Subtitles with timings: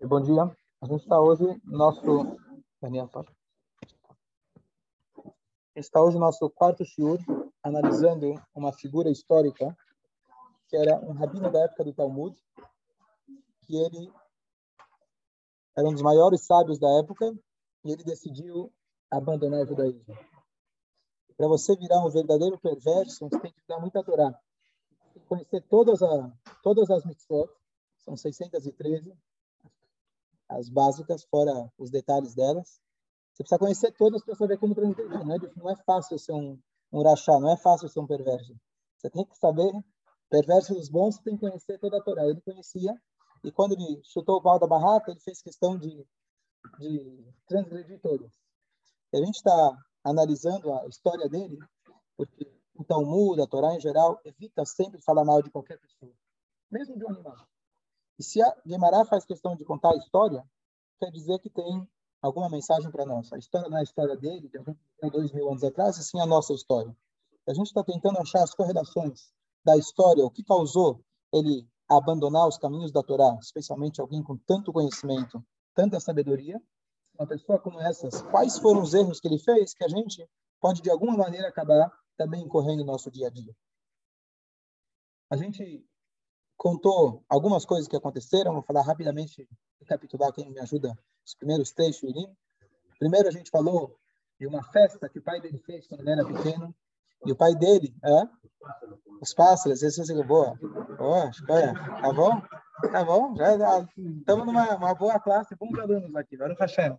[0.00, 0.44] Bom dia.
[0.80, 2.38] A gente está hoje no nosso.
[5.74, 7.18] Está hoje no nosso quarto shiur,
[7.64, 9.76] analisando uma figura histórica
[10.68, 12.36] que era um rabino da época do Talmud,
[13.66, 14.12] que ele
[15.76, 17.36] era um dos maiores sábios da época
[17.84, 18.72] e ele decidiu
[19.10, 20.16] abandonar o judaísmo.
[21.36, 24.32] Para você virar um verdadeiro perverso, você tem que dar muita Torá.
[25.12, 27.50] Tem que conhecer todas, a, todas as mitzvot,
[27.98, 29.12] são 613,
[30.48, 32.80] as básicas, fora os detalhes delas.
[33.32, 35.24] Você precisa conhecer todas para saber como transgredir.
[35.24, 36.58] Não é, não é fácil ser um,
[36.92, 38.56] um rachá, não é fácil ser um perverso.
[38.96, 39.70] Você tem que saber,
[40.28, 42.24] perverso dos bons, você tem que conhecer toda a Torá.
[42.26, 42.94] Ele conhecia,
[43.44, 46.04] e quando ele chutou o pau da barraca, ele fez questão de,
[46.78, 48.32] de transgredir todas.
[49.12, 51.58] E a gente está analisando a história dele,
[52.16, 56.12] porque o Talmud, a Torá em geral, evita sempre falar mal de qualquer pessoa,
[56.70, 57.36] mesmo de um animal.
[58.18, 60.44] E se a Guimarães faz questão de contar a história,
[60.98, 61.88] quer dizer que tem
[62.20, 63.32] alguma mensagem para nós.
[63.32, 66.52] A história é a história dele, de dois mil anos atrás, e sim a nossa
[66.52, 66.94] história.
[67.46, 69.32] A gente está tentando achar as correlações
[69.64, 71.00] da história, o que causou
[71.32, 75.42] ele abandonar os caminhos da Torá, especialmente alguém com tanto conhecimento,
[75.74, 76.60] tanta sabedoria,
[77.18, 80.28] uma pessoa como essas, quais foram os erros que ele fez que a gente
[80.60, 83.54] pode de alguma maneira acabar também incorrendo no nosso dia a dia.
[85.30, 85.86] A gente
[86.58, 89.48] contou algumas coisas que aconteceram, vou falar rapidamente,
[89.80, 92.00] recapitular quem me ajuda, os primeiros três.
[92.98, 93.96] Primeiro a gente falou
[94.38, 96.74] de uma festa que o pai dele fez quando ele era pequeno,
[97.24, 98.28] e o pai dele, é?
[99.20, 100.56] Os pássaros, esse é boa.
[100.96, 101.74] Boa, escolha.
[101.74, 102.40] Tá bom?
[102.92, 103.34] Tá bom?
[103.36, 106.36] Já estamos numa uma boa classe, bons alunos aqui.
[106.36, 106.96] Agora Hashem.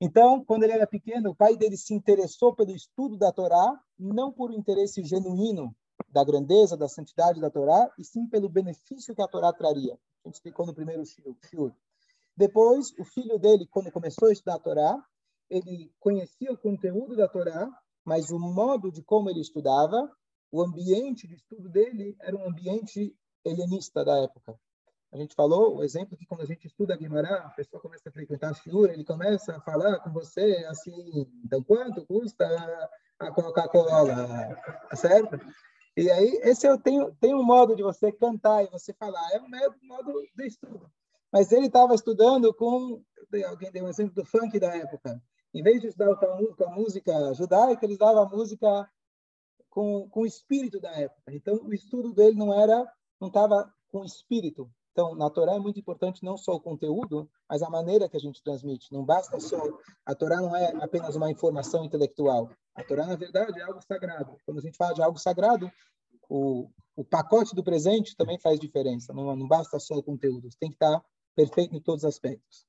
[0.00, 4.30] Então, quando ele era pequeno, o pai dele se interessou pelo estudo da Torá, não
[4.32, 5.74] por um interesse genuíno
[6.16, 9.92] da grandeza, da santidade da Torá, e sim pelo benefício que a Torá traria.
[10.24, 11.74] A gente explicou no primeiro shiur.
[12.34, 15.04] Depois, o filho dele, quando começou a estudar a Torá,
[15.50, 17.70] ele conhecia o conteúdo da Torá,
[18.02, 20.10] mas o modo de como ele estudava,
[20.50, 24.58] o ambiente de estudo dele era um ambiente helenista da época.
[25.12, 28.12] A gente falou o exemplo que quando a gente estuda Guimarães, a pessoa começa a
[28.12, 32.46] frequentar a Shiur, ele começa a falar com você assim, então quanto custa
[33.18, 34.56] a Coca-Cola,
[34.88, 35.38] tá certo?
[35.96, 39.40] E aí, esse eu tenho, tem um modo de você cantar e você falar, é
[39.40, 39.48] um
[39.88, 40.90] modo de estudo.
[41.32, 43.02] Mas ele estava estudando com,
[43.48, 45.20] alguém deu um exemplo do funk da época.
[45.54, 48.86] Em vez de estudar com a música judaica, ele dava a música
[49.70, 51.32] com, com o espírito da época.
[51.32, 52.86] Então, o estudo dele não era,
[53.18, 54.70] não estava com espírito.
[54.96, 58.20] Então, na Torá é muito importante não só o conteúdo, mas a maneira que a
[58.20, 58.90] gente transmite.
[58.90, 59.60] Não basta só.
[60.06, 62.48] A Torá não é apenas uma informação intelectual.
[62.74, 64.38] A Torá, na verdade, é algo sagrado.
[64.46, 65.70] Quando a gente fala de algo sagrado,
[66.30, 69.12] o, o pacote do presente também faz diferença.
[69.12, 70.48] Não, não basta só o conteúdo.
[70.58, 72.66] Tem que estar perfeito em todos os aspectos.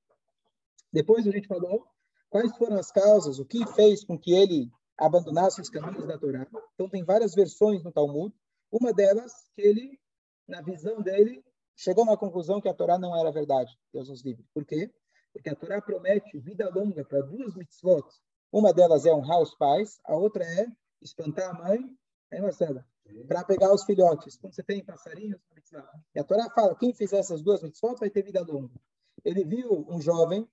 [0.92, 1.88] Depois a gente falou
[2.30, 6.46] quais foram as causas, o que fez com que ele abandonasse os caminhos da Torá.
[6.74, 8.36] Então, tem várias versões no Talmud.
[8.70, 9.98] Uma delas, que ele,
[10.46, 11.42] na visão dele,
[11.78, 13.78] chegou na conclusão que a Torá não era verdade.
[13.94, 14.44] Deus nos livre.
[14.54, 14.92] Por quê?
[15.32, 18.04] Porque a Torá promete vida longa para duas mitzvot.
[18.52, 20.66] Uma delas é honrar os pais, a outra é
[21.02, 21.80] espantar a mãe.
[22.32, 22.86] Aí, Marcela?
[23.28, 24.36] Para pegar os filhotes.
[24.38, 25.40] Quando você tem passarinhos,
[26.16, 28.74] e a Torá fala, quem fizer essas duas mitzvot vai ter vida longa.
[29.24, 30.50] Ele viu um jovem,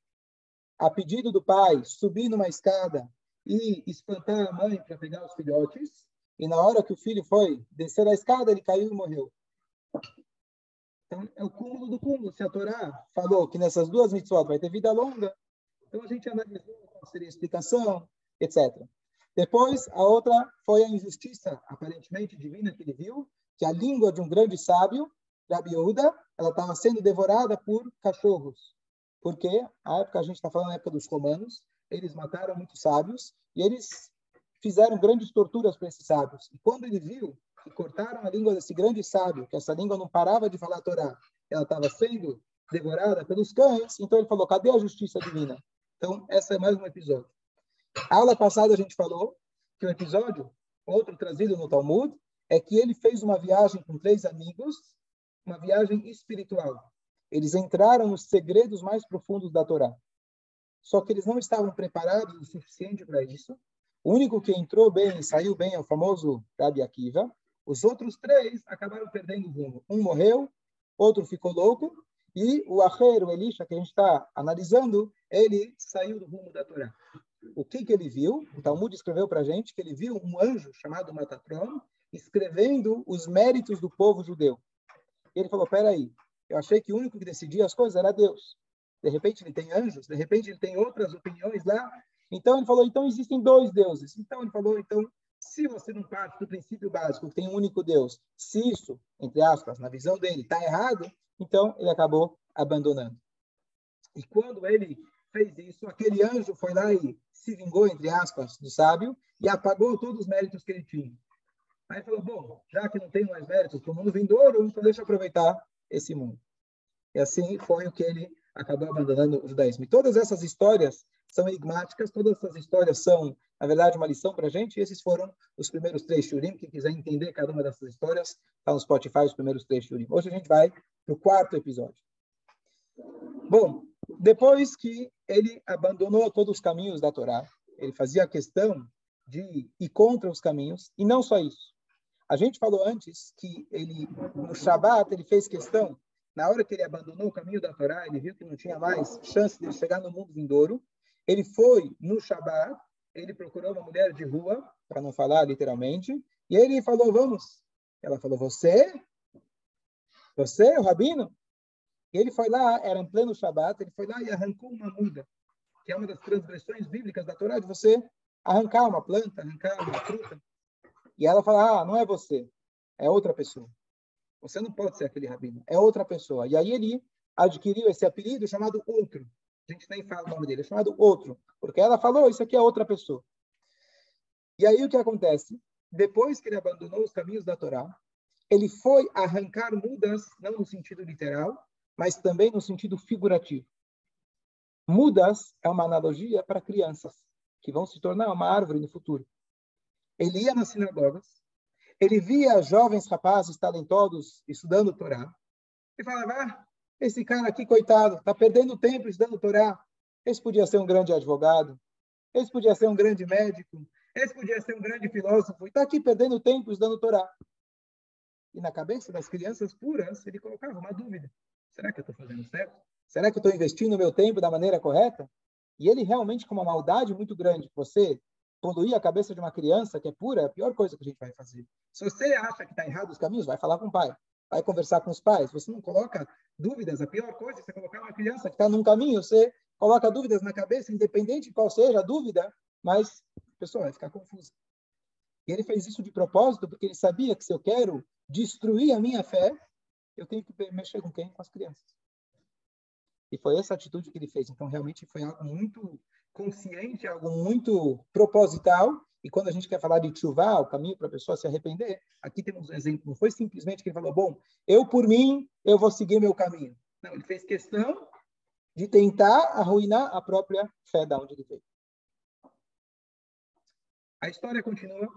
[0.79, 3.09] a pedido do pai, subir numa escada
[3.47, 6.05] e espantar a mãe para pegar os filhotes,
[6.39, 9.33] e na hora que o filho foi descer a escada, ele caiu e morreu.
[11.14, 12.32] Então, é o cúmulo do cúmulo.
[12.36, 15.32] Se a Torá falou que nessas duas mitzvot vai ter vida longa,
[15.86, 18.08] então a gente analisou qual seria a explicação,
[18.41, 18.58] etc.
[19.36, 20.32] Depois, a outra
[20.64, 25.10] foi a injustiça, aparentemente divina, que ele viu, que a língua de um grande sábio,
[25.50, 28.75] Rabi Yehuda, ela estava sendo devorada por cachorros.
[29.20, 29.48] Porque,
[29.84, 33.62] a época, a gente está falando na época dos romanos, eles mataram muitos sábios e
[33.62, 34.10] eles
[34.60, 36.50] fizeram grandes torturas para esses sábios.
[36.52, 40.06] E quando ele viu que cortaram a língua desse grande sábio, que essa língua não
[40.06, 41.19] parava de falar a Torá,
[41.50, 42.40] ela estava sendo
[42.70, 45.56] devorada pelos cães, então ele falou: cadê a justiça divina?
[45.96, 47.28] Então, essa é mais um episódio.
[48.11, 49.37] A aula passada a gente falou
[49.78, 50.50] que o episódio,
[50.84, 52.14] outro trazido no Talmud,
[52.50, 54.76] é que ele fez uma viagem com três amigos,
[55.46, 56.93] uma viagem espiritual.
[57.31, 59.94] Eles entraram nos segredos mais profundos da Torá.
[60.82, 63.58] Só que eles não estavam preparados o suficiente para isso.
[64.02, 67.34] O único que entrou bem e saiu bem é o famoso Rabi Akiva.
[67.66, 69.84] Os outros três acabaram perdendo o rumo.
[69.88, 70.50] Um morreu,
[70.99, 71.94] outro ficou louco,
[72.37, 76.64] e o Acher, o Elisha, que a gente está analisando, ele saiu do rumo da
[76.64, 76.93] Torá.
[77.55, 78.46] O que, que ele viu?
[78.56, 81.81] O Talmud escreveu para a gente que ele viu um anjo chamado Matatron
[82.12, 84.58] escrevendo os méritos do povo judeu.
[85.34, 86.10] E ele falou, peraí,
[86.49, 88.56] Eu achei que o único que decidia as coisas era Deus.
[89.02, 91.90] De repente ele tem anjos, de repente ele tem outras opiniões lá.
[92.31, 94.17] Então ele falou, então existem dois deuses.
[94.17, 95.06] Então ele falou, então
[95.44, 99.43] se você não parte do princípio básico que tem um único Deus, se isso, entre
[99.43, 103.17] aspas, na visão dele, está errado, então ele acabou abandonando.
[104.17, 104.96] E quando ele
[105.32, 109.99] fez isso, aquele anjo foi lá e se vingou, entre aspas, do sábio e apagou
[109.99, 111.12] todos os méritos que ele tinha.
[111.88, 115.00] Aí falou, bom, já que não tem mais méritos para o mundo vindouro, então deixa
[115.00, 115.56] eu aproveitar
[115.91, 116.41] esse mundo.
[117.14, 119.85] E assim foi o que ele acabou abandonando o judaísmo.
[119.85, 124.46] E todas essas histórias são enigmáticas, todas essas histórias são, na verdade, uma lição para
[124.46, 124.78] a gente.
[124.78, 126.56] E esses foram os primeiros três shurim.
[126.56, 130.06] Quem quiser entender cada uma dessas histórias, está no Spotify os primeiros três shurim.
[130.08, 132.00] Hoje a gente vai para o quarto episódio.
[133.50, 133.82] Bom,
[134.20, 137.44] depois que ele abandonou todos os caminhos da Torá,
[137.78, 138.86] ele fazia questão
[139.26, 141.75] de ir contra os caminhos, e não só isso.
[142.28, 145.98] A gente falou antes que ele, no Shabat, ele fez questão,
[146.36, 149.19] na hora que ele abandonou o caminho da Torá, ele viu que não tinha mais
[149.22, 150.82] chance de chegar no mundo vindouro,
[151.26, 152.79] ele foi no Shabat,
[153.15, 156.12] ele procurou uma mulher de rua, para não falar literalmente,
[156.50, 157.62] e ele falou, vamos.
[158.03, 158.93] Ela falou, você?
[160.37, 161.35] Você, o Rabino?
[162.12, 165.26] E ele foi lá, era em pleno Shabat, ele foi lá e arrancou uma muda,
[165.85, 168.03] que é uma das transgressões bíblicas da Torá, de você
[168.44, 170.41] arrancar uma planta, arrancar uma fruta.
[171.19, 172.49] E ela fala, ah, não é você,
[172.99, 173.69] é outra pessoa.
[174.43, 176.47] Você não pode ser aquele rabino, é outra pessoa.
[176.47, 177.03] E aí ele
[177.37, 179.27] adquiriu esse apelido chamado outro.
[179.69, 182.55] A gente nem fala o nome dele, é chamado outro, porque ela falou, isso aqui
[182.55, 183.25] é outra pessoa.
[184.58, 185.61] E aí o que acontece?
[185.90, 187.88] Depois que ele abandonou os caminhos da Torá,
[188.50, 191.56] ele foi arrancar mudas, não no sentido literal,
[191.96, 193.66] mas também no sentido figurativo.
[194.87, 197.14] Mudas é uma analogia para crianças
[197.62, 199.26] que vão se tornar uma árvore no futuro.
[200.19, 201.26] Ele ia nas sinagogas,
[201.99, 205.34] ele via jovens rapazes talentosos estudando Torá,
[205.99, 206.67] e falava: ah,
[207.06, 209.79] esse cara aqui, coitado, está perdendo tempo estudando Torá.
[210.25, 211.79] Esse podia ser um grande advogado,
[212.33, 216.01] esse podia ser um grande médico, esse podia ser um grande filósofo, e está aqui
[216.01, 217.29] perdendo tempo estudando Torá.
[218.55, 221.31] E na cabeça das crianças puras, ele colocava uma dúvida:
[221.73, 222.75] será que eu estou fazendo certo?
[223.06, 225.29] Será que eu estou investindo o meu tempo da maneira correta?
[225.79, 228.19] E ele realmente, com uma maldade muito grande, você
[228.62, 231.09] poluir a cabeça de uma criança que é pura, é a pior coisa que a
[231.09, 231.67] gente vai fazer.
[231.93, 234.11] Se você acha que está errado os caminhos, vai falar com o pai,
[234.50, 235.52] vai conversar com os pais.
[235.52, 236.26] Você não coloca
[236.58, 237.00] dúvidas.
[237.00, 240.43] A pior coisa é você colocar uma criança que está num caminho, você coloca dúvidas
[240.43, 242.52] na cabeça, independente de qual seja a dúvida,
[242.82, 244.52] mas a pessoa vai ficar confusa.
[245.46, 249.00] E ele fez isso de propósito, porque ele sabia que se eu quero destruir a
[249.00, 249.52] minha fé,
[250.17, 251.31] eu tenho que mexer com quem?
[251.32, 251.94] Com as crianças.
[253.31, 254.49] E foi essa atitude que ele fez.
[254.49, 256.00] Então, realmente foi algo muito
[256.32, 258.91] consciente, algo muito proposital.
[259.25, 261.99] E quando a gente quer falar de chuvar, o caminho para a pessoa se arrepender,
[262.21, 263.05] aqui temos um exemplo.
[263.06, 264.38] Não foi simplesmente que ele falou, bom,
[264.69, 266.76] eu por mim, eu vou seguir meu caminho.
[267.03, 268.06] Não, ele fez questão
[268.76, 271.62] de tentar arruinar a própria fé da onde ele veio.
[274.21, 275.09] A história continua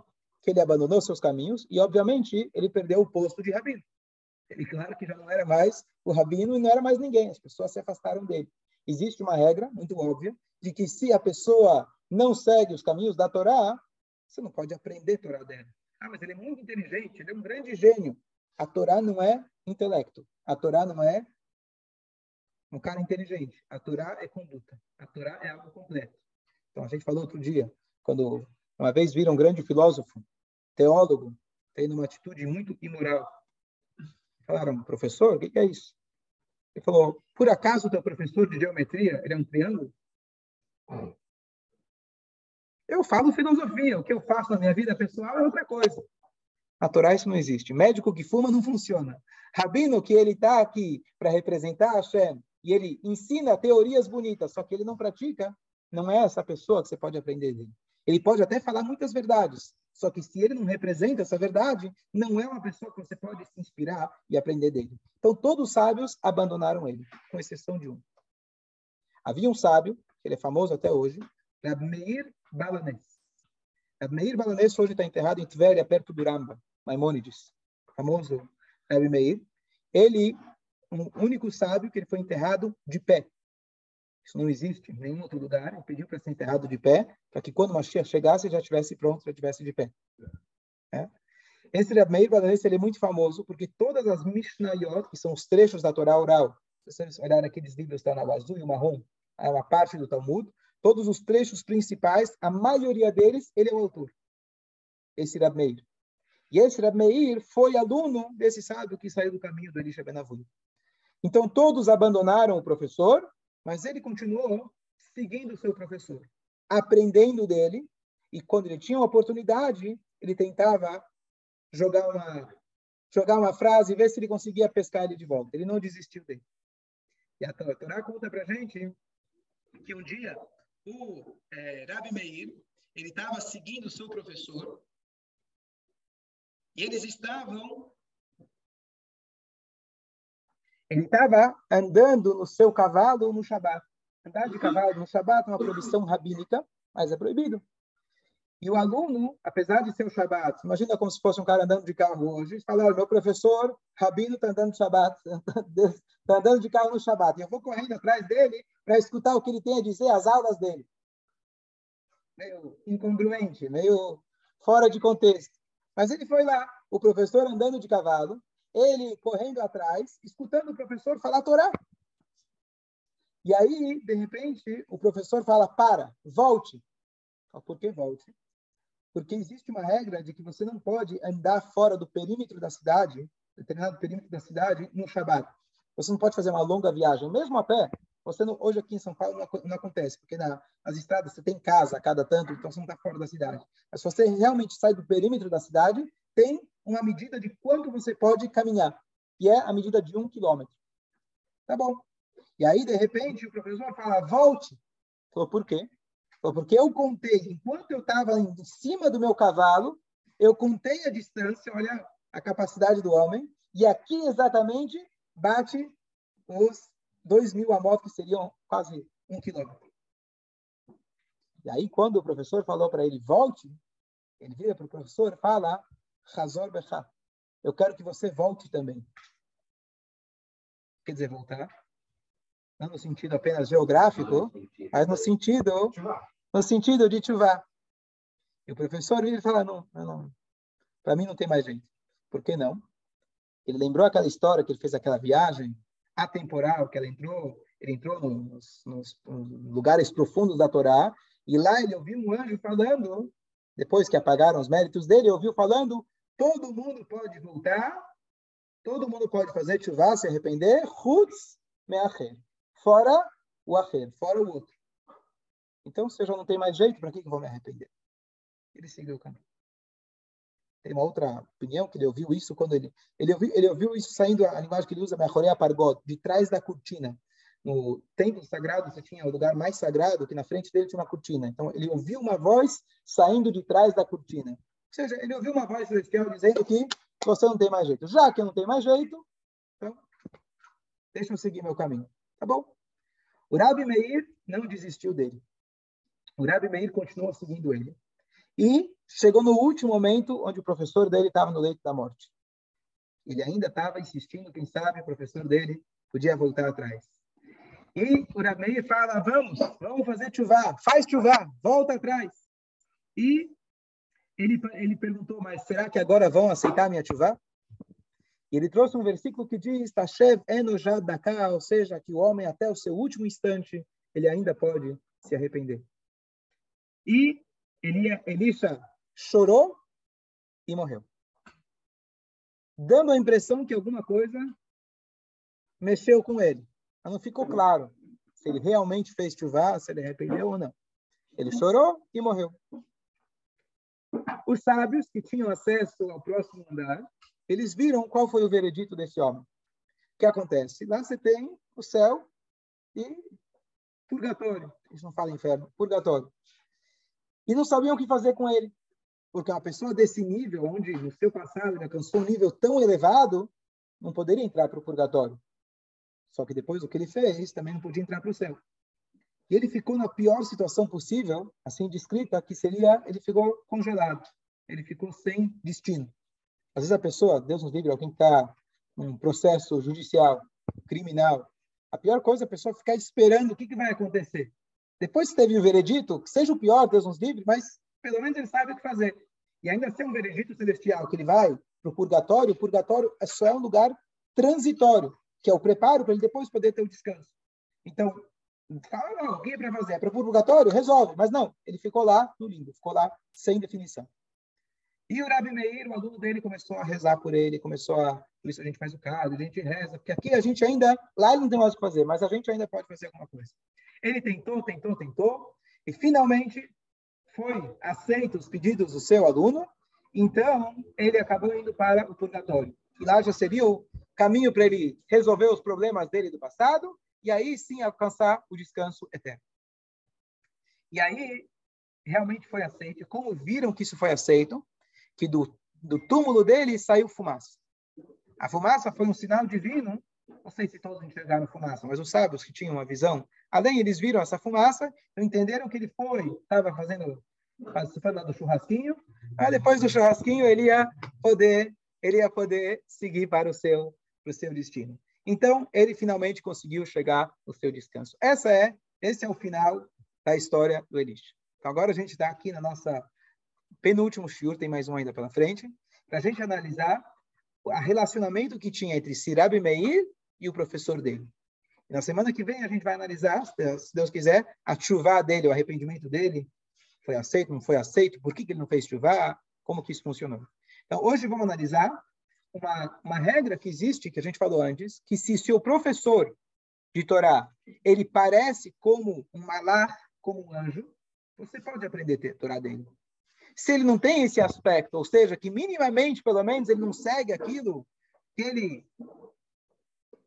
[0.42, 3.83] que ele abandonou seus caminhos e, obviamente, ele perdeu o posto de rabino.
[4.50, 7.30] Ele, claro que já não era mais o rabino e não era mais ninguém.
[7.30, 8.50] As pessoas se afastaram dele.
[8.88, 13.27] Existe uma regra muito óbvia de que se a pessoa não segue os caminhos da
[13.27, 13.77] Torá,
[14.27, 15.68] você não pode aprender a Torá dela.
[16.00, 18.15] Ah, mas ele é muito inteligente, ele é um grande gênio.
[18.57, 20.27] A Torá não é intelecto.
[20.45, 21.25] A Torá não é
[22.71, 23.63] um cara inteligente.
[23.69, 24.79] A Torá é conduta.
[25.00, 26.17] A Torá é algo completo.
[26.72, 27.72] Então, a gente falou outro dia,
[28.03, 30.24] quando uma vez viram um grande filósofo,
[30.75, 31.36] teólogo,
[31.74, 33.27] tendo uma atitude muito imoral.
[34.46, 35.96] Falaram, professor, o que é isso?
[36.75, 39.93] Ele falou, por acaso teu professor de geometria ele é um triângulo?
[42.88, 46.01] Eu falo filosofia, o que eu faço na minha vida pessoal é outra coisa.
[46.79, 47.74] Na Torá isso não existe.
[47.74, 49.22] Médico que fuma não funciona.
[49.53, 54.75] Rabino que ele está aqui para representar Hashem e ele ensina teorias bonitas, só que
[54.75, 55.56] ele não pratica,
[55.91, 57.72] não é essa pessoa que você pode aprender dele.
[58.06, 62.39] Ele pode até falar muitas verdades, só que se ele não representa essa verdade, não
[62.39, 64.96] é uma pessoa que você pode se inspirar e aprender dele.
[65.17, 68.00] Então todos os sábios abandonaram ele, com exceção de um.
[69.25, 71.20] Havia um sábio ele é famoso até hoje,
[71.63, 73.18] Rab Meir Balanés.
[74.10, 77.51] Meir Balanés hoje está enterrado em Tveria, perto do Ramba, Maimônides,
[77.96, 78.48] famoso
[78.89, 79.42] Rab Meir.
[79.94, 80.38] Ele,
[80.92, 83.27] um único sábio que ele foi enterrado de pé.
[84.24, 85.74] Isso não existe em nenhum outro lugar.
[85.74, 89.24] Ele pediu para ser enterrado de pé, para que quando Mashiach chegasse, já estivesse pronto,
[89.24, 89.92] já estivesse de pé.
[90.94, 91.10] É?
[91.74, 95.48] Esse Rab Meir Balanés, ele é muito famoso porque todas as Mishnayot, que são os
[95.48, 99.01] trechos da Torá oral, se vocês olharem aqueles livros estão na azul e o marrom,
[99.39, 100.50] é uma parte do Talmud,
[100.81, 104.12] todos os trechos principais, a maioria deles, ele é o autor.
[105.15, 105.84] Esse Rab Meir.
[106.51, 110.46] E esse Rab Meir foi aluno desse sábio que saiu do caminho do Elisha Benavui.
[111.24, 113.27] Então todos abandonaram o professor,
[113.65, 114.72] mas ele continuou
[115.13, 116.22] seguindo o seu professor,
[116.69, 117.89] aprendendo dele,
[118.31, 121.03] e quando ele tinha uma oportunidade, ele tentava
[121.72, 122.48] jogar uma
[123.13, 125.55] jogar uma frase e ver se ele conseguia pescar ele de volta.
[125.55, 126.43] Ele não desistiu dele.
[127.39, 128.93] E a Torá conta para gente
[129.86, 130.38] que um dia
[130.88, 132.50] o é, Rabi Meir
[132.96, 134.82] ele estava seguindo o seu professor
[136.75, 137.91] e eles estavam
[140.89, 143.86] ele estava andando no seu cavalo no Shabat.
[144.25, 147.62] Andar de cavalo no Shabat é uma proibição rabínica, mas é proibido.
[148.59, 151.85] E o aluno, apesar de ser o Shabat, imagina como se fosse um cara andando
[151.85, 155.53] de carro hoje, fala, olha, meu professor, Rabino, está andando de Shabat, está
[156.37, 157.39] andando de carro no Shabat.
[157.39, 160.25] E eu vou correndo atrás dele para escutar o que ele tem a dizer, as
[160.25, 160.87] aulas dele.
[162.35, 164.19] Meio incongruente, meio
[164.59, 165.55] fora de contexto.
[165.95, 168.41] Mas ele foi lá, o professor andando de cavalo,
[168.73, 171.71] ele correndo atrás, escutando o professor falar Torá.
[173.45, 176.81] E aí, de repente, o professor fala, para, volte.
[177.65, 178.35] Por que volte?
[179.17, 183.27] Porque existe uma regra de que você não pode andar fora do perímetro da cidade,
[183.57, 185.51] determinado perímetro da cidade, no Shabat.
[185.95, 187.89] Você não pode fazer uma longa viagem, mesmo a pé.
[188.24, 191.41] Você não, hoje aqui em São Paulo não, não acontece, porque na, nas estradas você
[191.41, 193.65] tem casa a cada tanto, então você não está fora da cidade.
[193.91, 196.05] Mas se você realmente sai do perímetro da cidade,
[196.36, 198.95] tem uma medida de quanto você pode caminhar,
[199.39, 200.71] que é a medida de um quilômetro.
[201.65, 201.95] Tá bom.
[202.59, 204.77] E aí, de repente, o professor fala, volte.
[205.33, 205.89] Falou, por quê?
[206.41, 210.00] Porque eu contei, enquanto eu estava em cima do meu cavalo,
[210.39, 214.98] eu contei a distância, olha a capacidade do homem, e aqui exatamente
[215.36, 215.91] bate
[216.48, 216.89] os
[217.24, 219.91] dois mil amot, que seriam quase um quilômetro.
[221.63, 223.70] E aí, quando o professor falou para ele, volte,
[224.39, 225.84] ele vira para o professor e fala,
[226.36, 227.10] Hazor Bechá,
[227.63, 229.06] eu quero que você volte também.
[231.03, 231.67] Quer dizer, voltar?
[232.79, 234.51] Não no sentido apenas geográfico,
[234.91, 235.91] mas no sentido
[236.53, 237.63] no sentido de chuva.
[238.67, 240.31] E o professor vira e fala, não, não,
[241.03, 241.86] para mim não tem mais jeito.
[242.29, 242.81] Por que não?
[243.65, 245.75] Ele lembrou aquela história que ele fez aquela viagem
[246.15, 251.13] atemporal, que ela entrou, ele entrou nos, nos, nos lugares profundos da Torá,
[251.46, 253.31] e lá ele ouviu um anjo falando,
[253.75, 256.05] depois que apagaram os méritos dele, ouviu falando,
[256.36, 257.96] todo mundo pode voltar,
[258.84, 261.57] todo mundo pode fazer chuva, se arrepender, Hutz
[261.88, 262.38] me'acher.
[262.88, 263.29] Fora
[263.65, 264.74] o acher, fora o outro.
[265.86, 267.91] Então, se eu já não tenho mais jeito, para que eu vou me arrepender?
[268.74, 269.44] Ele seguiu o caminho.
[270.82, 272.89] Tem uma outra opinião que ele ouviu isso quando ele
[273.20, 276.50] ele ouviu, ele ouviu isso saindo a linguagem que ele usa, Mechorea Pargot, de trás
[276.50, 277.20] da cortina.
[277.62, 281.10] No templo sagrado, você tinha o lugar mais sagrado, que na frente dele tinha uma
[281.10, 281.46] cortina.
[281.46, 284.51] Então, ele ouviu uma voz saindo de trás da cortina.
[284.51, 286.88] Ou seja, ele ouviu uma voz celestial dizendo que
[287.25, 288.08] você não tem mais jeito.
[288.08, 289.27] Já que eu não tenho mais jeito,
[289.75, 289.98] então,
[291.13, 292.10] deixa eu seguir meu caminho.
[292.39, 292.76] Tá bom?
[293.50, 295.42] O Rabi Meir não desistiu dele.
[296.38, 297.96] O Rebbe Meir continuou seguindo ele.
[298.58, 302.30] E chegou no último momento onde o professor dele estava no leito da morte.
[303.25, 307.10] Ele ainda estava insistindo, quem sabe o professor dele podia voltar atrás.
[307.96, 312.32] E o Rebbe Meir fala, vamos, vamos fazer chuvá, faz chuvá, volta atrás.
[313.16, 313.50] E
[314.38, 317.36] ele, ele perguntou, mas será que agora vão aceitar minha chuvá?
[318.51, 321.04] E ele trouxe um versículo que diz, Tashev enojad
[321.51, 323.86] ou seja, que o homem até o seu último instante,
[324.16, 325.84] ele ainda pode se arrepender.
[327.06, 327.42] E
[327.84, 328.80] Elisha
[329.16, 329.75] chorou
[330.68, 331.04] e morreu.
[332.77, 334.39] Dando a impressão que alguma coisa
[335.80, 336.66] mexeu com ele.
[337.04, 337.94] Mas não ficou claro
[338.36, 340.74] se ele realmente fez chuva, se ele arrependeu ou não.
[341.38, 342.54] Ele chorou e morreu.
[344.48, 347.04] Os sábios que tinham acesso ao próximo andar,
[347.48, 349.42] eles viram qual foi o veredito desse homem.
[349.42, 350.86] O que acontece?
[350.86, 352.27] Lá você tem o céu
[352.96, 353.06] e
[354.08, 354.72] purgatório.
[354.89, 356.32] Eles não falam inferno, purgatório
[357.48, 358.72] e não sabiam o que fazer com ele.
[359.32, 363.50] Porque uma pessoa desse nível, onde no seu passado ele alcançou um nível tão elevado,
[364.01, 365.39] não poderia entrar para o purgatório.
[366.32, 368.58] Só que depois do que ele fez, também não podia entrar para o céu.
[369.50, 374.27] E ele ficou na pior situação possível, assim descrita, que seria, ele ficou congelado.
[374.68, 376.12] Ele ficou sem destino.
[376.77, 378.53] Às vezes a pessoa, Deus nos livre, alguém está
[378.96, 380.39] num processo judicial,
[380.88, 381.50] criminal,
[381.91, 384.53] a pior coisa é a pessoa ficar esperando o que, que vai acontecer.
[385.01, 388.38] Depois que teve o veredito, que seja o pior, Deus nos livre, mas pelo menos
[388.38, 389.17] ele sabe o que fazer.
[389.63, 393.25] E ainda ser um veredito celestial, que ele vai para o purgatório, o purgatório é
[393.25, 393.91] só é um lugar
[394.36, 397.31] transitório, que é o preparo para ele depois poder ter o descanso.
[397.88, 398.13] Então,
[398.88, 399.93] fala, não, o que é para fazer?
[399.93, 400.72] É para o purgatório?
[400.72, 401.15] Resolve.
[401.17, 404.07] Mas não, ele ficou lá no limbo, ficou lá sem definição.
[405.09, 408.15] E o Rabi Meir, o aluno dele, começou a rezar por ele, começou a.
[408.41, 410.97] Por isso a gente faz o caso, a gente reza, porque aqui a gente ainda.
[411.17, 413.27] Lá ele não tem mais o que fazer, mas a gente ainda pode fazer alguma
[413.27, 413.49] coisa.
[414.03, 415.53] Ele tentou, tentou, tentou,
[415.85, 416.69] e finalmente
[417.33, 419.65] foi aceito os pedidos do seu aluno,
[420.13, 422.75] então ele acabou indo para o purgatório.
[422.99, 427.31] E lá já seria o caminho para ele resolver os problemas dele do passado, e
[427.31, 429.41] aí sim alcançar o descanso eterno.
[430.91, 431.47] E aí
[432.05, 433.05] realmente foi aceito.
[433.07, 434.65] Como viram que isso foi aceito,
[435.17, 437.57] que do, do túmulo dele saiu fumaça.
[438.39, 440.01] A fumaça foi um sinal divino.
[440.43, 444.00] Não sei se todos enxergaram fumaça, mas os sábios que tinham uma visão, além eles
[444.00, 447.24] viram essa fumaça, entenderam que ele foi, estava fazendo,
[447.74, 448.95] participando do churrasquinho.
[449.38, 450.89] Aí depois do churrasquinho ele ia
[451.21, 455.00] poder, ele ia poder seguir para o seu, para o seu destino.
[455.25, 458.15] Então ele finalmente conseguiu chegar ao seu descanso.
[458.21, 459.86] Essa é, esse é o final
[460.25, 461.33] da história do Elisha.
[461.59, 463.01] Então agora a gente está aqui na nossa
[463.81, 465.67] penúltimo shiur, tem mais um ainda pela frente,
[466.09, 467.03] para a gente analisar
[467.63, 470.05] o relacionamento que tinha entre Sirab Meir
[470.39, 471.27] e o professor dele.
[471.89, 475.47] E na semana que vem a gente vai analisar, se Deus quiser, a chuva dele,
[475.47, 476.47] o arrependimento dele.
[477.03, 478.19] Foi aceito, não foi aceito?
[478.21, 479.38] Por que, que ele não fez chuva?
[479.63, 480.41] Como que isso funcionou?
[480.86, 481.89] Então, hoje vamos analisar
[482.53, 486.36] uma, uma regra que existe, que a gente falou antes, que se seu professor
[486.93, 487.50] de Torá,
[487.83, 490.86] ele parece como um malar, como um anjo,
[491.38, 492.86] você pode aprender a Torá dele
[493.57, 497.33] se ele não tem esse aspecto, ou seja, que minimamente, pelo menos, ele não segue
[497.33, 497.87] aquilo
[498.35, 498.87] que ele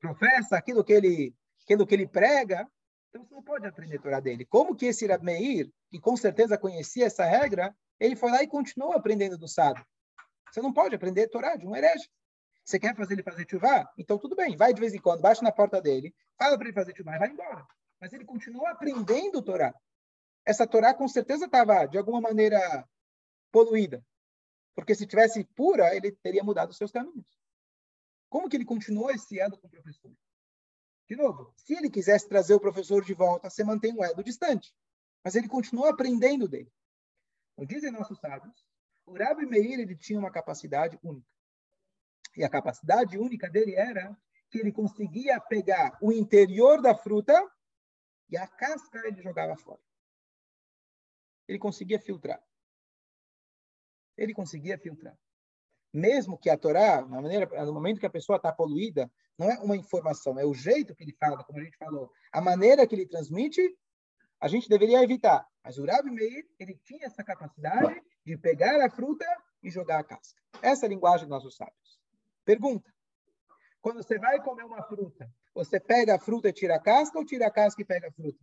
[0.01, 1.33] professa, aquilo que ele,
[1.63, 2.69] aquilo que ele prega,
[3.09, 4.45] então você não pode aprender a Torá dele.
[4.45, 8.49] Como que esse Rab Meir, que com certeza conhecia essa regra, ele foi lá e
[8.49, 9.87] continuou aprendendo do sábio.
[10.51, 12.09] Você não pode aprender a Torá de um herege.
[12.65, 13.89] Você quer fazer ele fazer chuvá?
[13.97, 16.75] Então tudo bem, vai de vez em quando, baixa na porta dele, fala para ele
[16.75, 17.65] fazer chuvá e vai embora.
[18.01, 19.73] Mas ele continua aprendendo Torá.
[20.45, 22.85] Essa Torá com certeza estava, de alguma maneira,
[23.51, 24.05] poluída.
[24.75, 27.39] Porque se tivesse pura, ele teria mudado os seus caminhos.
[28.29, 30.13] Como que ele continuou esse elo com o professor?
[31.09, 34.73] De novo, se ele quisesse trazer o professor de volta, você mantém um elo distante.
[35.25, 36.73] Mas ele continuou aprendendo dele.
[37.57, 38.65] Como dizem nossos sábios,
[39.05, 41.29] o Rabi Meir ele tinha uma capacidade única.
[42.37, 44.17] E a capacidade única dele era
[44.51, 47.35] que ele conseguia pegar o interior da fruta
[48.31, 49.81] e a casca ele jogava fora.
[51.49, 52.41] Ele conseguia filtrar
[54.21, 55.17] ele conseguia filtrar.
[55.93, 59.59] Mesmo que a Torá, na maneira, no momento que a pessoa está poluída, não é
[59.59, 62.95] uma informação, é o jeito que ele fala, como a gente falou, a maneira que
[62.95, 63.61] ele transmite,
[64.39, 65.49] a gente deveria evitar.
[65.65, 69.25] Mas o Rabi Meir, ele tinha essa capacidade de pegar a fruta
[69.63, 70.39] e jogar a casca.
[70.63, 72.01] Essa é a linguagem dos nossos sábios.
[72.45, 72.93] Pergunta:
[73.81, 77.25] quando você vai comer uma fruta, você pega a fruta e tira a casca ou
[77.25, 78.39] tira a casca e pega a fruta?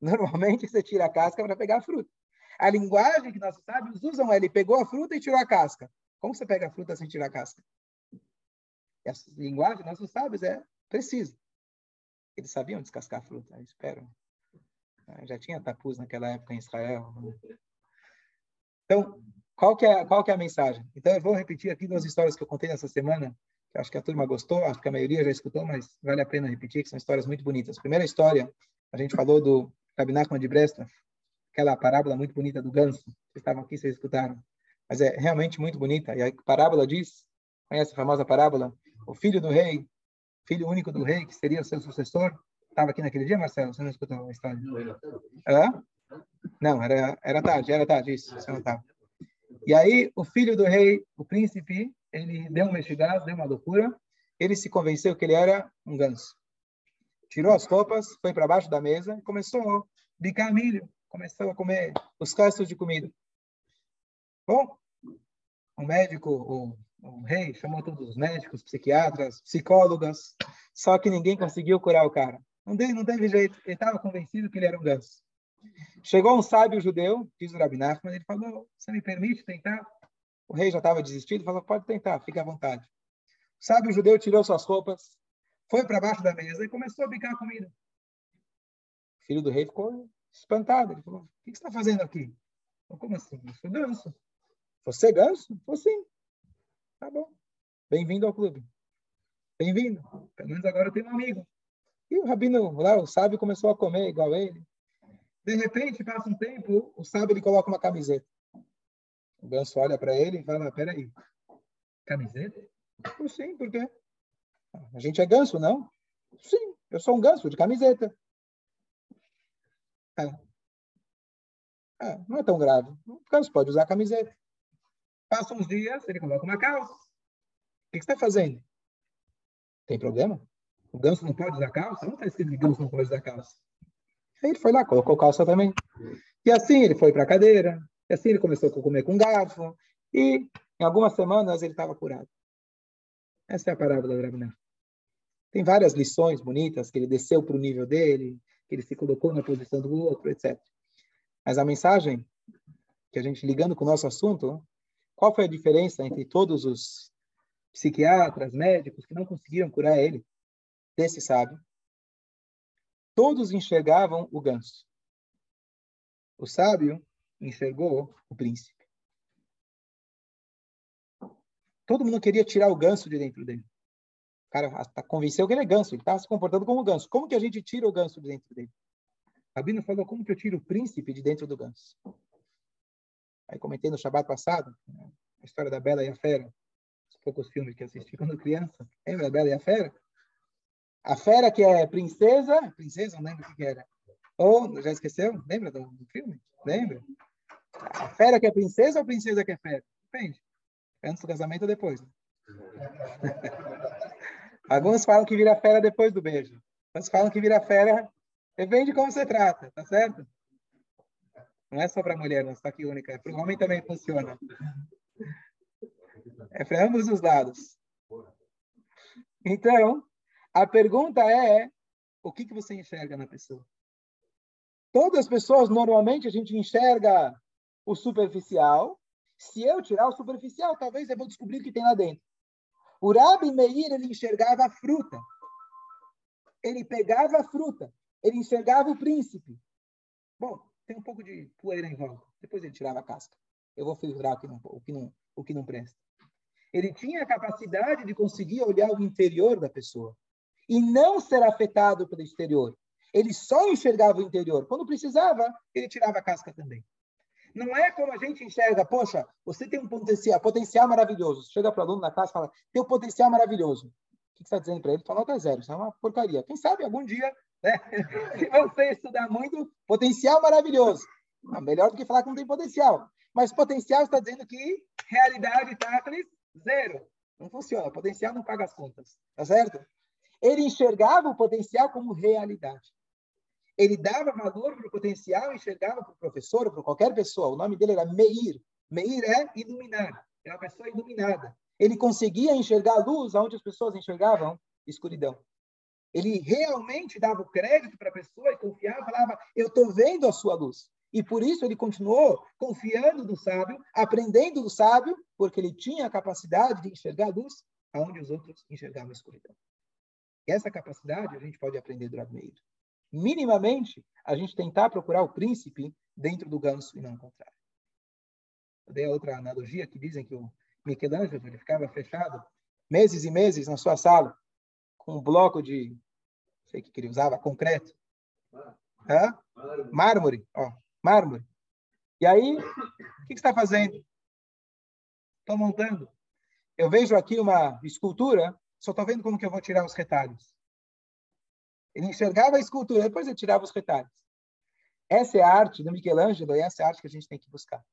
[0.00, 2.08] Normalmente você tira a casca para pegar a fruta.
[2.58, 5.90] A linguagem que nossos sábios usam é ele pegou a fruta e tirou a casca.
[6.18, 7.62] Como você pega a fruta sem tirar a casca?
[9.06, 11.36] E a linguagem dos nossos sábios é precisa.
[12.36, 14.08] Eles sabiam descascar a fruta, eu espero.
[15.06, 17.14] Ah, já tinha tapuz naquela época em Israel.
[18.84, 19.22] Então,
[19.54, 20.84] qual que, é, qual que é a mensagem?
[20.94, 23.36] Então, eu vou repetir aqui duas histórias que eu contei nessa semana,
[23.72, 26.26] que acho que a turma gostou, acho que a maioria já escutou, mas vale a
[26.26, 27.78] pena repetir, que são histórias muito bonitas.
[27.78, 28.52] Primeira história,
[28.92, 30.88] a gente falou do Rabi Nachman de Breslov,
[31.58, 33.02] aquela parábola muito bonita do ganso.
[33.02, 34.40] Vocês estavam aqui, vocês escutaram.
[34.88, 36.14] Mas é realmente muito bonita.
[36.14, 37.24] E a parábola diz,
[37.68, 38.72] conhece a famosa parábola?
[39.08, 39.84] O filho do rei,
[40.46, 42.32] filho único do rei, que seria o seu sucessor,
[42.68, 43.74] estava aqui naquele dia, Marcelo?
[43.74, 44.60] Você não escutou a história?
[45.48, 45.82] Hã?
[46.62, 48.82] Não, era, era tarde, era tarde, isso, você não estava.
[49.66, 53.92] E aí, o filho do rei, o príncipe, ele deu um mexigás, deu uma loucura,
[54.38, 56.36] ele se convenceu que ele era um ganso.
[57.28, 59.82] Tirou as roupas, foi para baixo da mesa e começou a
[60.20, 63.10] bicar milho começou a comer os restos de comida.
[64.46, 64.76] Bom,
[65.76, 70.34] o médico, o, o rei, chamou todos os médicos, psiquiatras, psicólogas,
[70.72, 72.40] só que ninguém conseguiu curar o cara.
[72.64, 75.22] Não, deu, não teve jeito, ele estava convencido que ele era um ganso.
[76.02, 79.84] Chegou um sábio judeu, diz o Rabi Nachman, ele falou, você me permite tentar?
[80.46, 82.84] O rei já estava desistido, falou, pode tentar, fique à vontade.
[83.60, 85.18] O sábio judeu tirou suas roupas,
[85.70, 87.66] foi para baixo da mesa e começou a bicar a comida.
[89.20, 90.92] O filho do rei ficou espantado.
[90.92, 92.34] Ele falou: O que você está fazendo aqui?
[92.86, 93.40] Falei, Como assim?
[93.44, 94.14] Eu sou ganso.
[94.84, 95.60] Você é ganso?
[95.64, 96.04] Falei, sim.
[96.98, 97.30] Tá bom.
[97.90, 98.64] Bem-vindo ao clube.
[99.58, 100.02] Bem-vindo.
[100.36, 101.46] Pelo menos agora eu tenho um amigo.
[102.10, 104.62] E o rabino lá, o sábio, começou a comer igual ele.
[105.44, 108.26] De repente, passa um tempo, o sábio ele coloca uma camiseta.
[109.40, 111.10] O ganso olha para ele e fala: Peraí,
[112.04, 112.60] camiseta?
[113.18, 113.88] Eu, sim, por quê?
[114.94, 115.90] A gente é ganso, não?
[116.40, 118.14] Sim, eu sou um ganso de camiseta.
[122.00, 122.90] Ah, não é tão grave.
[123.06, 124.34] O ganso pode usar camiseta.
[125.28, 126.92] Passa uns dias, ele coloca uma calça.
[126.92, 126.96] O
[127.92, 128.62] que, você está fazendo?
[129.86, 130.40] Tem problema?
[130.92, 132.06] O ganso não pode usar calça?
[132.06, 133.54] Não está escrito que ganso não pode usar calça.
[134.42, 135.72] Aí ele foi lá, colocou calça também.
[136.44, 137.80] E assim ele foi para a cadeira.
[138.08, 139.76] E assim ele começou a comer com garfo.
[140.12, 140.48] E
[140.80, 142.28] em algumas semanas ele estava curado.
[143.48, 144.52] Essa é a parábola do Rabiná.
[145.50, 149.32] Tem várias lições bonitas, que ele desceu para o nível dele, que ele se colocou
[149.32, 150.60] na posição do outro, etc.
[151.44, 152.24] Mas a mensagem,
[153.10, 154.62] que a gente ligando com o nosso assunto,
[155.16, 157.10] qual foi a diferença entre todos os
[157.72, 160.24] psiquiatras, médicos que não conseguiram curar ele,
[160.96, 161.58] desse sábio?
[163.14, 164.86] Todos enxergavam o ganso.
[166.36, 167.04] O sábio
[167.40, 168.86] enxergou o príncipe.
[171.86, 173.64] Todo mundo queria tirar o ganso de dentro dele.
[174.48, 174.70] O cara
[175.06, 177.08] convenceu que ele é ganso, ele estava se comportando como ganso.
[177.08, 178.70] Como que a gente tira o ganso de dentro dele?
[179.54, 181.96] Rabino falou, como que eu tiro o príncipe de dentro do ganso?
[183.48, 185.10] Aí comentei no Shabat passado, né,
[185.42, 186.52] a história da Bela e a Fera,
[187.10, 188.88] os poucos filmes que assisti quando criança.
[189.06, 189.94] Lembra da Bela e a Fera?
[191.04, 193.86] A Fera que é princesa, princesa, não lembro o que era.
[194.38, 195.42] Ou, já esqueceu?
[195.46, 196.40] Lembra do, do filme?
[196.64, 197.02] Lembra?
[197.74, 199.84] A Fera que é princesa ou a princesa que é fera?
[200.10, 200.40] Depende.
[201.04, 202.00] Antes do casamento ou depois?
[202.00, 202.08] Né?
[204.68, 206.60] Alguns falam que vira fera depois do beijo.
[206.94, 208.10] Outros falam que vira fera.
[208.56, 210.26] Depende de como você trata, tá certo?
[211.70, 213.12] Não é só para mulher, não está aqui única.
[213.12, 214.38] É para o homem também funciona.
[216.50, 217.78] É para ambos os lados.
[219.44, 220.02] Então,
[220.52, 221.70] a pergunta é:
[222.22, 223.64] o que, que você enxerga na pessoa?
[224.92, 227.34] Todas as pessoas, normalmente, a gente enxerga
[227.86, 228.98] o superficial.
[229.38, 232.27] Se eu tirar o superficial, talvez eu vou descobrir o que tem lá dentro.
[233.00, 235.18] O Rabi Meir, ele enxergava a fruta.
[236.62, 237.92] Ele pegava a fruta.
[238.22, 239.58] Ele enxergava o príncipe.
[240.38, 242.26] Bom, tem um pouco de poeira em volta.
[242.40, 243.36] Depois ele tirava a casca.
[243.76, 245.96] Eu vou filtrar o que não, o que não, o que não presta.
[246.72, 250.16] Ele tinha a capacidade de conseguir olhar o interior da pessoa
[250.68, 252.76] e não ser afetado pelo exterior.
[253.14, 254.66] Ele só enxergava o interior.
[254.66, 256.84] Quando precisava, ele tirava a casca também.
[257.58, 261.50] Não é como a gente enxerga, poxa, você tem um potencial, potencial maravilhoso.
[261.50, 263.88] chega para o aluno na classe e fala, tem um potencial maravilhoso.
[263.88, 263.90] O
[264.36, 265.02] que você está dizendo para ele?
[265.02, 266.44] Tua nota é zero, isso é uma porcaria.
[266.44, 267.72] Quem sabe algum dia, né?
[268.38, 271.04] se você estudar muito, potencial maravilhoso.
[271.42, 273.08] Melhor do que falar que não tem potencial.
[273.34, 276.00] Mas potencial está dizendo que realidade está
[276.62, 277.04] zero.
[277.40, 277.90] Não funciona.
[277.90, 279.16] Potencial não paga as contas.
[279.34, 279.84] Tá certo?
[280.40, 282.92] Ele enxergava o potencial como realidade
[283.78, 287.48] ele dava valor para o potencial, enxergava para o professor ou para qualquer pessoa.
[287.48, 288.60] O nome dele era Meir.
[288.90, 291.56] Meir é iluminar, é uma pessoa iluminada.
[291.78, 295.38] Ele conseguia enxergar a luz onde as pessoas enxergavam escuridão.
[296.12, 300.32] Ele realmente dava o crédito para a pessoa e confiava, falava: Eu estou vendo a
[300.32, 300.90] sua luz.
[301.12, 306.10] E por isso ele continuou confiando no sábio, aprendendo do sábio, porque ele tinha a
[306.10, 307.62] capacidade de enxergar a luz
[307.92, 309.54] aonde os outros enxergavam a escuridão.
[310.48, 312.52] E essa capacidade a gente pode aprender do Meir
[313.12, 317.54] minimamente, a gente tentar procurar o príncipe dentro do ganso e não o contrário.
[318.86, 320.50] Eu dei outra analogia que dizem que o
[320.84, 322.42] Michelangelo ele ficava fechado
[322.90, 324.36] meses e meses na sua sala
[324.96, 327.94] com um bloco de, não sei o que ele usava, concreto.
[329.08, 329.38] Hã?
[329.90, 331.44] Mármore, ó, mármore.
[332.20, 334.04] E aí, o que, que está fazendo?
[335.40, 336.08] Estou montando.
[336.76, 340.54] Eu vejo aqui uma escultura, só estou vendo como que eu vou tirar os retalhos.
[341.98, 344.08] Ele enxergava a escultura, depois ele tirava os retalhos.
[345.08, 347.40] Essa é a arte do Michelangelo e essa é a arte que a gente tem
[347.40, 347.84] que buscar.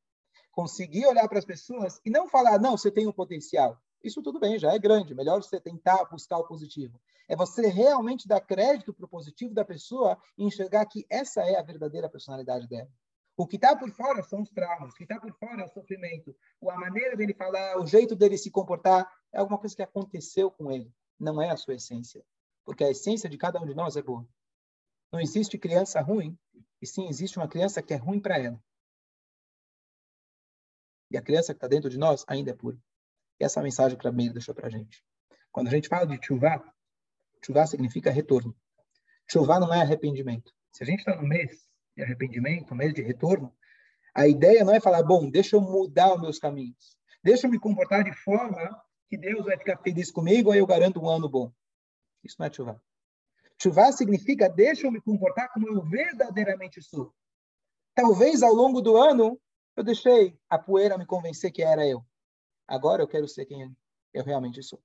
[0.51, 3.81] Conseguir olhar para as pessoas e não falar, não, você tem um potencial.
[4.03, 5.15] Isso tudo bem, já é grande.
[5.15, 7.01] Melhor você tentar buscar o positivo.
[7.27, 11.57] É você realmente dar crédito para o positivo da pessoa e enxergar que essa é
[11.57, 12.91] a verdadeira personalidade dela.
[13.35, 15.73] O que está por fora são os traumas, o que está por fora é o
[15.73, 16.35] sofrimento.
[16.69, 20.71] A maneira dele falar, o jeito dele se comportar, é alguma coisa que aconteceu com
[20.71, 22.23] ele, não é a sua essência
[22.65, 24.27] porque a essência de cada um de nós é boa.
[25.13, 26.37] Não existe criança ruim,
[26.81, 28.61] e sim existe uma criança que é ruim para ela.
[31.11, 32.77] E a criança que está dentro de nós ainda é pura.
[33.39, 35.03] E essa é a mensagem que a Meir deixou para a gente.
[35.51, 36.61] Quando a gente fala de chuvá,
[37.45, 38.55] chuvá significa retorno.
[39.31, 40.51] Chuvá não é arrependimento.
[40.71, 43.55] Se a gente está no mês de arrependimento, no mês de retorno,
[44.13, 46.97] a ideia não é falar, bom, deixa eu mudar os meus caminhos.
[47.23, 51.01] Deixa eu me comportar de forma que Deus vai ficar feliz comigo, aí eu garanto
[51.01, 51.51] um ano bom.
[52.25, 52.81] Isso não é chuva.
[53.61, 57.13] Chuva significa deixa eu me comportar como eu verdadeiramente sou.
[57.93, 59.39] Talvez ao longo do ano
[59.75, 62.03] eu deixei a poeira me convencer que era eu.
[62.67, 63.73] Agora eu quero ser quem
[64.13, 64.81] eu realmente sou.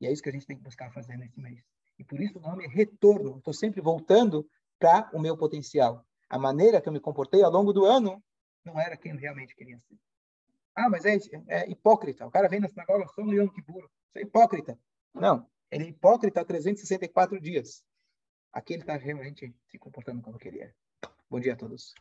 [0.00, 1.62] E é isso que a gente tem que buscar fazer nesse mês.
[1.98, 3.38] E por isso o nome é retorno.
[3.38, 6.04] Estou sempre voltando para o meu potencial.
[6.28, 8.22] a maneira que eu me comportei ao longo do ano
[8.64, 9.96] não era quem eu realmente queria ser.
[10.74, 11.16] Ah, mas é,
[11.48, 12.26] é hipócrita.
[12.26, 13.84] O cara vem na sinagoga só no Yom Kippur.
[13.84, 14.78] Isso é hipócrita.
[15.14, 17.84] Não, ele é hipócrita há 364 dias.
[18.52, 20.74] Aqui ele está realmente se comportando como queria.
[21.28, 21.92] Bom dia a todos.